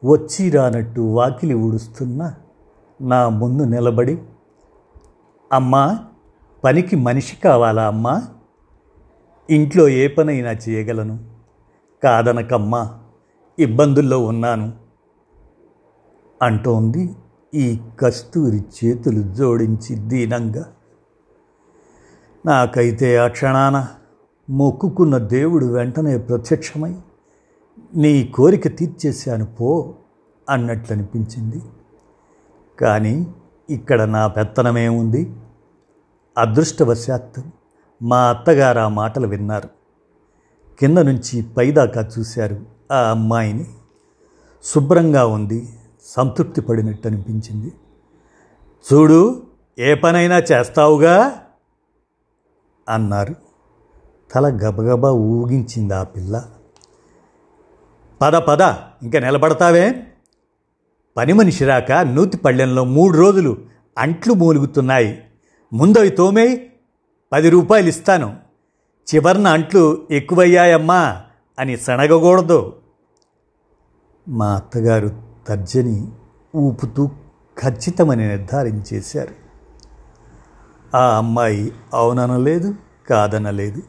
వచ్చి 0.06 0.49
రానట్టు 0.49 1.02
వాకిలి 1.02 1.54
ఊడుస్తున్న 1.54 2.34
నా 3.02 3.30
ముందు 3.30 3.63
నిలబడి 3.63 4.17
అమ్మా 5.54 6.06
పనికి 6.63 6.95
మనిషి 6.95 7.36
కావాలా 7.36 7.88
అమ్మా? 7.88 8.28
ఇంట్లో 9.49 9.88
ఏ 9.88 10.08
పనైనా 10.08 10.52
చేయగలను. 10.52 11.19
కాదనకమ్మా 12.04 12.99
ఇబ్బందుల్లో 13.60 14.19
ఉన్నాను. 14.26 14.73
అంటోంది 16.41 17.15
ఈ 17.54 17.80
కస్తూరి 18.00 18.60
చేతులు 18.60 19.34
జోడించి 19.34 19.96
దీనంగా. 19.96 20.74
నాకైతే 22.46 23.18
ఆ 23.18 23.28
క్షణాన 23.28 23.88
మొక్కుకున్న 24.50 25.18
దేవుడు 25.18 25.66
వెంటనే 25.66 26.18
ప్రత్యక్షమై 26.18 26.96
నీ 27.96 28.28
కోరిక 28.28 28.78
తీర్చేశాను 28.78 29.46
పో 29.46 29.96
అన్నట్లు 30.50 30.96
అనిపించింది 30.96 31.62
కానీ 32.82 33.28
ఇక్కడ 33.70 34.02
నా 34.02 34.28
పెత్తనమేముంది 34.28 35.36
అదృష్టవశాత్తు 36.38 37.44
మా 38.02 38.18
అత్తగారు 38.18 38.80
ఆ 38.80 38.88
మాటలు 38.88 39.28
విన్నారు. 39.28 39.70
కింద 40.80 40.98
నుంచి 40.98 41.42
పైదాకా 41.42 42.10
చూశారు 42.20 42.66
ఆ 42.92 43.12
అమ్మాయిని. 43.12 43.68
శుభ్రంగా 44.63 45.26
ఉంది. 45.26 45.70
సంతృప్తి 46.06 46.62
పడినట్టు 46.62 47.08
అనిపించింది. 47.08 47.74
చూడు 48.94 49.44
ఏ 49.80 49.96
పనైనా 49.96 50.38
చేస్తావుగా? 50.38 51.44
అన్నారు. 52.89 53.36
తల 54.34 54.48
గబగబా 54.48 55.12
ఊగించింది 55.12 55.94
ఆ 55.94 56.04
పిల్ల. 56.04 56.50
పద 58.22 58.34
పద 58.36 58.62
ఇంకా 59.04 59.20
నిలబడతావే. 59.20 60.08
పని 61.18 61.34
మనిషి 61.34 61.66
రాక 61.66 61.92
నూతి 61.92 62.38
పళ్ళెంలో 62.38 62.84
మూడు 62.84 63.18
రోజులు 63.18 63.58
అంట్లు 63.98 64.34
మూలుగుతున్నాయి. 64.34 65.24
ముందవి 65.74 66.10
తోమే 66.10 66.70
పది 67.32 67.50
రూపాయలు 67.50 67.88
ఇస్తాను. 67.88 68.38
చివరిన 69.16 69.48
అంట్లు 69.48 70.08
ఎక్కువయ్యాయమ్మా 70.12 71.22
అని 71.60 71.78
సనగకూడదు 71.78 72.80
మా 74.28 74.56
అత్తగారు 74.56 75.22
తర్జని 75.47 76.12
ఊపుతూ 76.56 77.08
ఖచ్చితమని 77.63 78.27
నిర్ధారించేశారు. 78.27 79.36
ఆ 80.97 81.17
అమ్మాయి 81.17 81.71
అవుననలేదు 81.93 82.75
కాదనలేదు. 83.10 83.82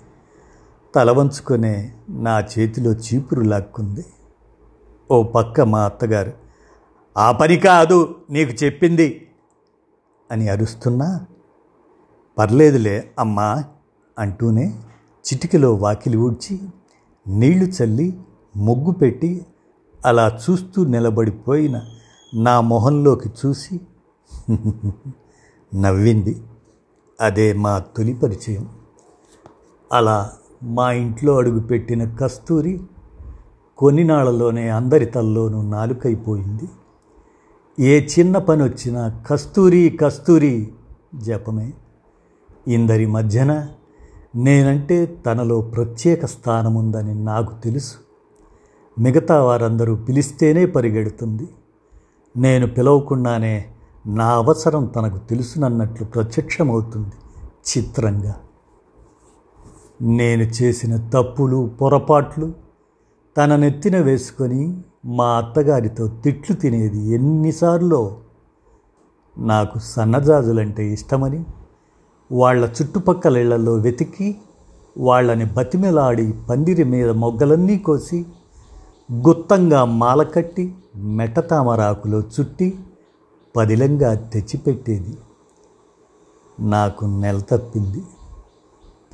తల 0.95 1.11
వంచుకునే 1.11 1.95
నా 2.09 2.41
చేతిలో 2.41 2.93
చీపురు 2.93 3.41
లాక్కుంది. 3.41 4.05
ఓ 5.11 5.23
పక్క 5.23 5.61
మా 5.61 5.85
అత్తగారు 5.85 6.33
ఆ 7.17 7.33
పని 7.33 7.57
కాదు 7.57 8.17
నీకు 8.31 8.65
చెప్పింది 8.65 9.29
అని 10.31 10.49
అరుస్తున్నా. 10.49 11.27
పర్లేదులే 12.39 13.11
అమ్మా 13.19 13.65
అంటూనే 14.19 14.81
చిటికలో 15.27 15.75
వాకిలి 15.75 16.17
ఊడ్చి 16.17 16.61
నీళ్ళు 17.29 17.65
చల్లి 17.65 18.21
ముగ్గు 18.57 18.91
పెట్టి 18.93 19.47
అలా 20.05 20.39
చూస్తూ 20.51 20.85
నిలబడిపోయిన 20.85 21.83
నా 22.35 22.61
మొహంలోకి 22.61 23.29
చూసి 23.29 23.81
నవ్వింది. 25.75 26.43
అదే 27.21 27.53
మా 27.53 27.79
తొలి 27.79 28.15
పరిచయం. 28.15 28.69
అలా 29.93 30.33
మా 30.63 30.93
ఇంట్లో 30.93 31.37
అడుగుపెట్టిన 31.37 32.17
కస్తూరి 32.17 32.81
కొన్ని 33.79 34.05
నాళ్ళలోనే 34.05 34.69
అందరి 34.69 35.07
తల్లోనూ 35.07 35.63
నాలుకైపోయింది. 35.63 36.69
ఏ 37.81 38.07
చిన్న 38.07 38.39
పని 38.39 38.63
వచ్చినా 38.63 39.23
కస్తూరి 39.31 39.99
కస్తూరి 40.01 40.73
జపమే. 41.15 41.73
ఇందరి 42.69 43.07
మధ్యన 43.07 43.69
నేనంటే 44.37 45.07
తనలో 45.07 45.61
ప్రత్యేక 45.61 46.27
స్థానముందని 46.27 47.25
నాకు 47.25 47.63
తెలుసు. 47.63 48.04
మిగతా 48.99 49.43
వారందరూ 49.43 49.97
పిలిస్తేనే 49.97 50.67
పరిగెడుతుంది. 50.67 51.49
నేను 52.37 52.67
పిలవకుండానే 52.67 53.65
నా 54.07 54.29
అవసరం 54.31 54.87
తనకు 54.87 55.19
తెలుసునన్నట్లు 55.19 56.07
ప్రత్యక్షమవుతుంది 56.07 57.17
చిత్రంగా. 57.71 58.35
నేను 60.03 60.43
చేసిన 60.43 60.97
తప్పులు 60.97 61.71
పొరపాట్లు 61.81 62.55
తన 63.37 63.57
నెత్తిన 63.57 63.97
వేసుకొని 63.99 64.83
మా 65.05 65.37
అత్తగారితో 65.37 66.07
తిట్లు 66.07 66.57
తినేది 66.57 67.15
ఎన్నిసార్లో? 67.15 68.21
నాకు 69.39 69.79
సన్నజాజులంటే 69.79 70.93
ఇష్టమని 70.93 71.45
వాళ్ళ 72.33 72.65
చుట్టుపక్కల 72.65 73.37
ఇళ్ళలో 73.37 73.75
వెతికి 73.75 74.37
వాళ్ళని 74.99 75.45
బతిమెలాడి 75.45 76.33
పందిరి 76.51 76.85
మీద 76.85 77.11
మొగ్గలన్నీ 77.11 77.79
కోసి 77.79 78.27
గుత్తంగా 79.13 79.85
మాలకట్టి 79.85 80.75
మెటతామరాకులో 80.97 82.21
చుట్టి 82.21 82.79
పదిలంగా 83.57 84.15
తెచ్చిపెట్టేది. 84.15 85.19
నాకు 86.61 87.05
నెల 87.05 87.41
తప్పింది. 87.41 88.03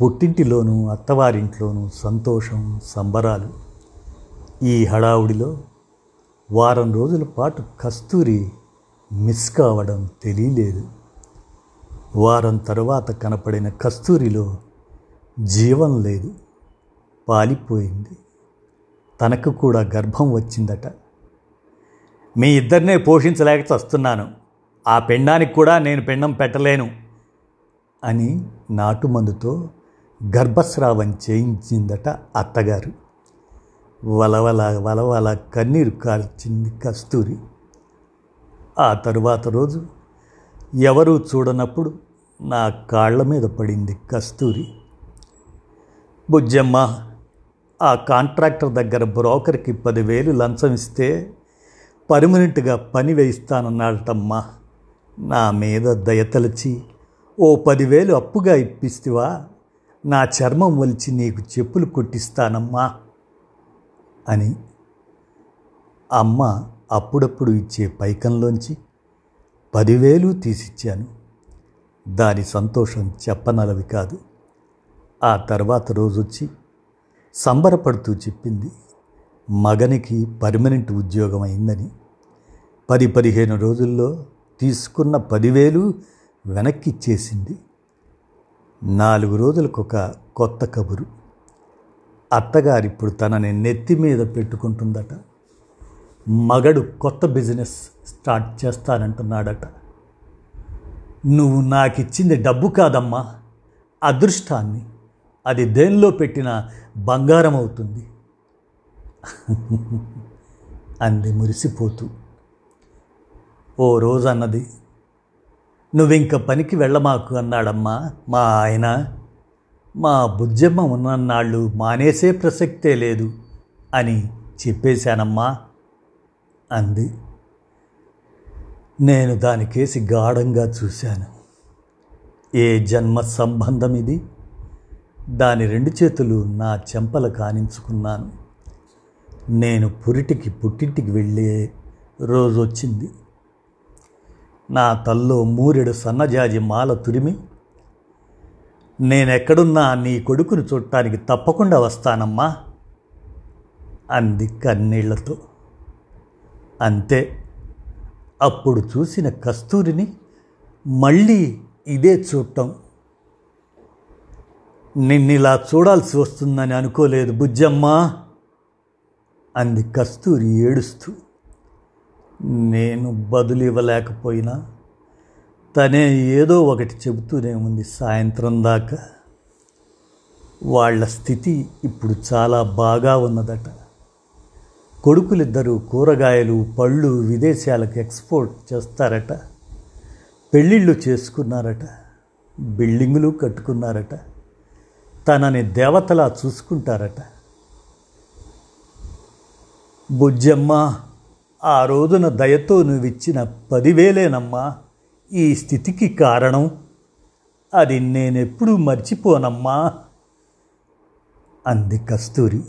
పుట్టింటిలోనూ 0.02 0.86
అత్తవారింట్లోనూ 0.86 1.88
సంతోషం 1.94 2.80
సంబరాలు. 2.84 3.48
ఈ 4.64 4.84
హడావుడిలో 4.84 5.58
వారం 6.52 6.94
రోజుల 6.94 7.24
పాటు 7.24 7.62
కస్తూరి 7.80 8.52
మిస్ 9.12 9.50
కావడం 9.50 10.08
తెలియలేదు. 10.22 10.88
వారం 12.16 12.56
తరువాత 12.56 13.10
కనపడిన 13.10 13.68
కస్తూరిలో 13.68 14.56
జీవం 15.40 16.02
లేదు. 16.02 16.34
పాలిపోయింది. 17.28 18.16
తనకు 19.20 19.50
కూడా 19.50 19.80
గర్భం 19.80 20.32
వచ్చిందట. 20.32 20.86
మీ 22.36 22.48
ఇద్దరినే 22.48 22.96
పోషించలేక 22.96 23.66
చస్తున్నాను. 23.76 24.28
ఆ 24.88 24.98
పెండానికి 24.98 25.52
కూడా 25.52 25.78
నేను 25.78 26.04
పెండం 26.04 26.32
పెట్టలేను 26.32 26.90
అని 28.04 28.48
నాటుమందుతో 28.70 29.68
గర్భస్రావం 30.36 31.18
చేయించిందట 31.30 32.08
అత్తగారు. 32.08 33.10
వలవల 34.04 34.78
వలవల 34.82 35.34
కన్నీరు 35.54 35.90
కార్చింది 35.90 36.70
కస్తూరి. 36.70 37.36
ఆ 38.78 38.94
తరువాత 38.94 39.48
రోజు 39.48 39.86
ఎవరూ 40.74 41.18
చూడనప్పుడు 41.18 41.94
నా 42.42 42.68
కాళ్ళ 42.68 43.22
మీద 43.22 43.42
పడింది 43.42 43.98
కస్తూరి. 44.10 44.74
బుజ్జమ్మ 46.30 47.09
ఆ 47.82 47.94
కాంట్రాక్టర్ 47.94 48.72
దగ్గర 48.72 49.04
బ్రోకర్కి 49.04 49.72
పదివేలు 49.72 50.32
లంచం 50.32 50.72
ఇస్తే 50.72 51.32
పర్మనెంట్గా 52.10 52.76
పని 52.76 53.14
వేయిస్తానన్నాడటమ్మా 53.14 54.44
నా 55.18 55.50
మీద 55.50 55.82
దయతలచి 55.82 56.82
ఓ 57.40 57.56
పదివేలు 57.56 58.14
అప్పుగా 58.14 58.54
ఇప్పిస్తివా? 58.54 59.44
నా 60.06 60.24
చర్మం 60.24 60.78
వలిచి 60.78 61.12
నీకు 61.12 61.42
చెప్పులు 61.42 61.86
కొట్టిస్తానమ్మా 61.86 62.94
అని 64.28 64.56
అమ్మ 66.12 66.66
అప్పుడప్పుడు 66.92 67.50
ఇచ్చే 67.50 67.86
పైకంలోంచి 67.86 68.76
పదివేలు 69.74 70.32
తీసిచ్చాను. 70.32 71.06
దాని 72.08 72.44
సంతోషం 72.44 73.12
చెప్పనలవి 73.28 73.82
కాదు. 73.82 74.18
ఆ 75.24 75.36
తర్వాత 75.36 75.92
రోజొచ్చి 75.92 76.48
సంబరపడుతూ 77.34 78.14
చెప్పింది 78.14 78.70
మగనికి 79.50 80.26
పర్మనెంట్ 80.42 80.92
ఉద్యోగం 80.92 81.40
అయిందని. 81.40 81.90
పది 82.90 83.06
పదిహేను 83.06 83.56
రోజుల్లో 83.56 84.26
తీసుకున్న 84.60 85.16
పదివేలు 85.16 85.94
వెనక్కి 86.46 86.90
ఇచ్చేసింది. 86.90 87.58
నాలుగు 88.82 89.36
రోజులకు 89.36 89.80
ఒక 89.82 90.14
కొత్త 90.36 90.64
కబురు. 90.64 91.06
అత్తగారిప్పుడు 92.32 93.10
తనని 93.10 93.52
నెత్తి 93.52 93.96
మీద 93.96 94.36
పెట్టుకుంటుందట. 94.36 95.18
మగడు 96.28 96.80
కొత్త 96.80 97.26
బిజినెస్ 97.26 97.74
స్టార్ట్ 98.06 98.64
చేస్తానంటున్నాడట. 98.64 99.64
నువ్వు 101.26 101.60
నాకిచ్చింది 101.60 102.42
డబ్బు 102.42 102.68
కాదమ్మా 102.68 103.34
అదృష్టాన్ని. 104.02 104.86
అది 105.46 105.64
దేనిలో 105.64 106.10
పెట్టిన 106.10 106.68
బంగారం 106.96 107.56
అవుతుంది 107.56 108.02
అంది 111.02 111.32
మురిసిపోతూ. 111.32 112.08
ఓ 113.80 113.98
రోజు 113.98 114.28
అన్నది 114.28 114.66
నువ్వింక 115.94 116.34
పనికి 116.34 116.76
వెళ్ళమాకు 116.76 117.34
అన్నాడమ్మా 117.34 118.10
మా 118.28 118.40
ఆయన. 118.40 119.16
మా 119.96 120.26
బుజ్జమ్మ 120.26 120.80
ఉన్నన్నాళ్ళు 120.80 121.72
మానేసే 121.76 122.32
ప్రసక్తే 122.32 122.94
లేదు 122.94 123.32
అని 123.94 124.28
చెప్పేశానమ్మా 124.62 125.48
అంది. 126.72 127.14
నేను 129.00 129.34
దానికేసి 129.38 130.00
గాఢంగా 130.00 130.64
చూశాను. 130.68 131.26
ఏ 132.58 132.84
జన్మ 132.84 133.20
సంబంధం 133.20 133.94
ఇది 133.94 134.16
దాని 135.30 135.66
రెండు 135.66 135.90
చేతులు 136.02 136.44
నా 136.44 136.76
చెంపల 136.76 137.28
కానించుకున్నాను. 137.28 138.32
నేను 139.50 139.88
పురిటికి 139.88 140.50
పుట్టింటికి 140.50 141.10
వెళ్ళే 141.10 141.72
రోజు 142.20 142.60
వచ్చింది 142.60 143.10
నా 144.70 144.92
తల్లో 144.92 145.44
మూరెడు 145.44 145.92
సన్నజాజి 145.92 146.58
మాల 146.58 146.94
తురిమి 146.94 147.38
నేనెక్కడున్నా 149.00 149.94
నీ 149.94 150.20
కొడుకును 150.20 150.62
చూడటానికి 150.62 151.16
తప్పకుండా 151.16 151.80
వస్తానమ్మా 151.80 152.56
అంది 154.10 154.46
కన్నీళ్ళతో. 154.46 155.36
అంతే 156.82 157.44
అప్పుడు 158.42 158.82
చూసిన 158.96 159.28
కస్తూరిని 159.28 160.12
మళ్ళీ 160.86 161.60
ఇదే 161.86 162.24
చూడటం 162.34 162.74
నిన్నిలా 164.96 165.64
చూడాల్సి 165.74 166.16
వస్తుందని 166.16 166.74
అనుకోలేదు 166.74 167.32
బుజ్జమ్మా. 167.32 168.16
అంది 169.56 169.82
కస్తూరి 169.82 170.48
ఏడుస్తూ. 170.48 171.12
నేను 172.42 173.12
బదులు 173.12 173.64
ఇవ్వలేకపోయినా 173.64 174.66
తనే 175.76 176.14
ఏదో 176.14 176.62
ఒకటి 176.64 176.94
చెబుతూనే 176.94 177.54
ఉంది 177.54 177.84
సాయంత్రం 177.84 178.64
దాకా. 178.64 178.98
వాళ్ళ 180.62 181.04
స్థితి 181.04 181.68
ఇప్పుడు 181.84 182.14
చాలా 182.32 182.62
బాగా 182.62 183.16
ఉన్నదట. 183.16 183.70
కొడుకులిద్దరూ 185.04 185.78
కూరగాయలు 185.78 186.66
పళ్ళు 186.78 187.08
విదేశాలకు 187.08 187.98
ఎక్స్పోర్ట్ 187.98 188.72
చేస్తారట. 188.72 189.32
పెళ్ళిళ్ళు 190.54 190.92
చేసుకున్నారట. 190.92 191.88
బిల్డింగులు 192.60 193.28
కట్టుకున్నారట. 193.28 194.29
తనని 195.28 195.62
దేవతలా 195.62 196.36
చూసుకుంటారట. 196.46 197.22
బుజ్జమ్మ 200.10 201.00
ఆ 201.64 201.84
రోజున 201.84 202.28
దయతో 202.28 202.82
నువ్విచ్చిన 202.82 203.42
పదివేలేనమ్మా. 203.42 204.76
ఈ 205.32 205.54
స్థితికి 205.54 206.08
కారణం? 206.08 206.84
అది 207.74 208.00
నేనెప్పుడూ 208.00 208.76
మర్చిపోనమ్మా. 208.76 209.92
అంది 211.66 211.98
కస్తూరి. 211.98 212.62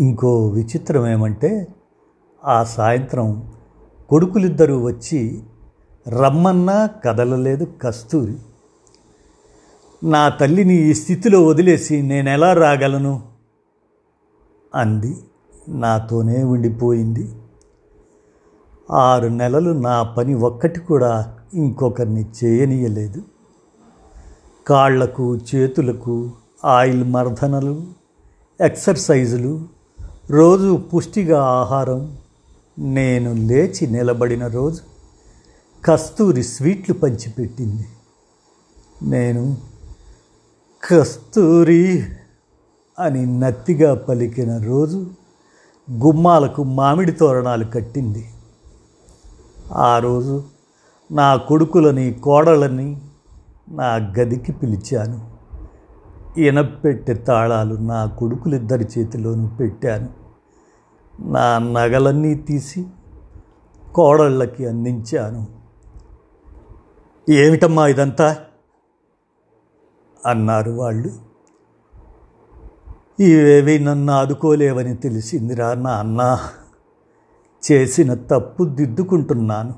ఇంకో 0.00 0.46
విచిత్రం 0.46 1.06
ఏమంటే 1.06 1.66
ఆ 2.44 2.64
సాయంత్రం 2.64 3.52
కొడుకులిద్దరూ 4.08 4.82
వచ్చి 4.82 5.42
రమ్మన్నా 6.08 6.86
కదలలేదు 6.86 7.64
కస్తూరి. 7.82 8.38
నా 10.04 10.28
తల్లిని 10.28 10.74
ఈ 10.74 10.94
స్థితిలో 10.94 11.44
వదిలేసి 11.44 12.02
నేను 12.02 12.30
ఎలా 12.30 12.52
రాగలను? 12.52 13.22
అంది. 14.74 15.16
నాతోనే 15.68 16.42
ఉండిపోయింది. 16.42 17.32
ఆరు 18.90 19.28
నెలలు 19.28 19.70
నా 19.70 20.02
పని 20.02 20.34
ఒక్కటి 20.34 20.80
కూడా 20.80 21.36
ఇంకొకరిని 21.54 22.24
చేయనీయలేదు. 22.44 23.22
కాళ్ళకు 24.66 25.36
చేతులకు 25.36 26.30
ఆయిల్ 26.64 27.04
మర్దనలు 27.04 27.86
ఎక్సర్సైజులు 28.60 29.68
రోజు 30.30 30.76
పుష్టిగా 30.76 31.42
ఆహారం 31.42 32.18
నేను 32.78 33.32
లేచి 33.32 33.86
నిలబడిన 33.86 34.46
రోజు 34.46 34.80
కస్తూరి 35.84 36.42
స్వీట్లు 36.42 36.94
పంచిపెట్టింది. 36.94 37.84
నేను 39.02 39.75
కస్తూరి 40.90 42.04
అని 42.98 43.38
నత్తిగా 43.40 43.94
పలికిన 43.94 44.62
రోజు 44.62 45.06
గుమ్మాలకు 45.90 46.62
మామిడి 46.62 47.12
తోరణాలు 47.12 47.64
కట్టింది. 47.64 48.28
ఆ 49.72 49.98
రోజు 49.98 50.44
నా 51.12 51.36
కొడుకులని 51.36 52.12
కోడలని 52.12 53.00
నా 53.68 53.94
గదికి 53.94 54.52
పిలిచాను. 54.52 55.30
ఇనపెట్టె 56.40 57.14
తాళాలు 57.14 57.74
నా 57.74 58.06
కొడుకులిద్దరి 58.06 58.86
చేతిలోనూ 58.98 59.46
పెట్టాను. 59.46 60.08
నా 61.20 61.58
నగలన్నీ 61.58 62.34
తీసి 62.34 62.86
కోడళ్ళకి 63.94 64.66
అందించాను. 64.66 65.46
ఏమిటమ్మా 67.30 67.86
ఇదంతా? 67.86 68.36
అన్నారు 70.26 70.70
వాళ్ళు. 70.70 71.08
ఇవేవి 73.22 73.78
నన్ను 73.78 74.12
ఆదుకోలేవని 74.12 74.96
తెలిసిందిరా 74.96 75.74
నా 75.74 75.90
అన్న 75.90 76.38
చేసిన 77.72 78.14
తప్పు 78.14 78.64
దిద్దుకుంటున్నాను. 78.64 79.74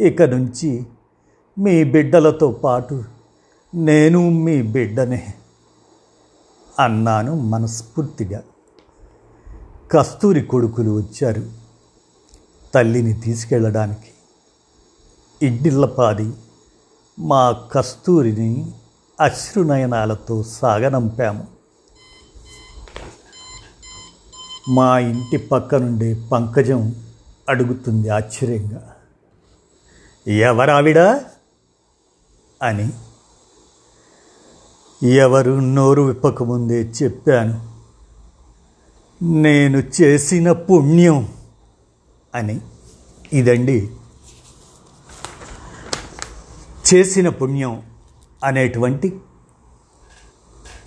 ఇక 0.00 0.22
నుంచి 0.22 0.86
మీ 1.58 1.84
బిడ్డలతో 1.84 2.50
పాటు 2.50 3.04
నేను 3.74 4.30
మీ 4.30 4.62
బిడ్డనే 4.62 5.34
అన్నాను 6.78 7.34
మనస్ఫూర్తిగా. 7.34 8.42
కస్తూరి 9.92 10.42
కొడుకులు 10.42 10.90
వచ్చారు 10.90 11.42
తల్లిని 12.74 13.12
తీసుకెళ్ళడానికి. 13.12 14.10
ఇడ్డిళ్ళపాది 15.46 16.32
మా 17.18 17.50
కస్తూరిని 17.50 18.74
అశ్రునయనాలతో 19.20 20.42
సాగనంపాము. 20.42 21.46
మా 24.68 24.98
ఇంటి 24.98 25.36
పక్క 25.36 25.74
నుండి 25.74 26.14
పంకజం 26.32 26.94
అడుగుతుంది 27.48 28.08
ఆశ్చర్యంగా. 28.08 28.96
ఎవరావిడ? 30.28 30.98
అని. 32.62 32.92
ఎవరు 35.02 35.50
నోరు 35.50 36.02
విప్పకముందే 36.02 36.82
చెప్పాను. 37.02 37.82
నేను 39.24 39.82
చేసిన 40.02 40.52
పుణ్యం. 40.52 41.28
అని. 42.34 42.60
ఇదండి. 43.32 43.90
చేసిన 46.94 47.28
పుణ్యం. 47.28 47.89
అనేటువంటి 48.44 49.20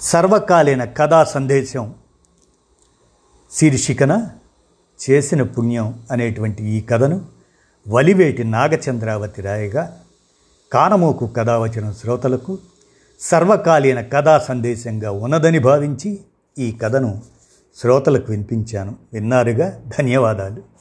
సర్వకాలీన 0.01 0.83
కథా 0.83 1.23
సందేశం 1.23 1.93
శీర్షికన 3.51 4.29
చేసిన 5.09 5.43
పుణ్యం 5.43 5.99
అనేటువంటి 6.11 6.63
ఈ 6.63 6.81
కథను 6.81 7.25
వలివేటి 7.89 8.43
నాగచంద్రావతి 8.43 9.41
రాయగా 9.41 9.99
కానమోకు 10.73 11.27
కథావచన 11.27 11.91
శ్రోతలకు 11.91 12.57
సర్వకాలీన 13.19 14.01
కథా 14.01 14.39
సందేశంగా 14.39 15.11
ఉన్నదని 15.11 15.59
భావించి 15.59 16.19
ఈ 16.59 16.71
కథను 16.71 17.21
శ్రోతలకు 17.75 18.25
వినిపించాను. 18.29 18.95
విన్నారుగా? 19.13 19.83
ధన్యవాదాలు. 19.99 20.72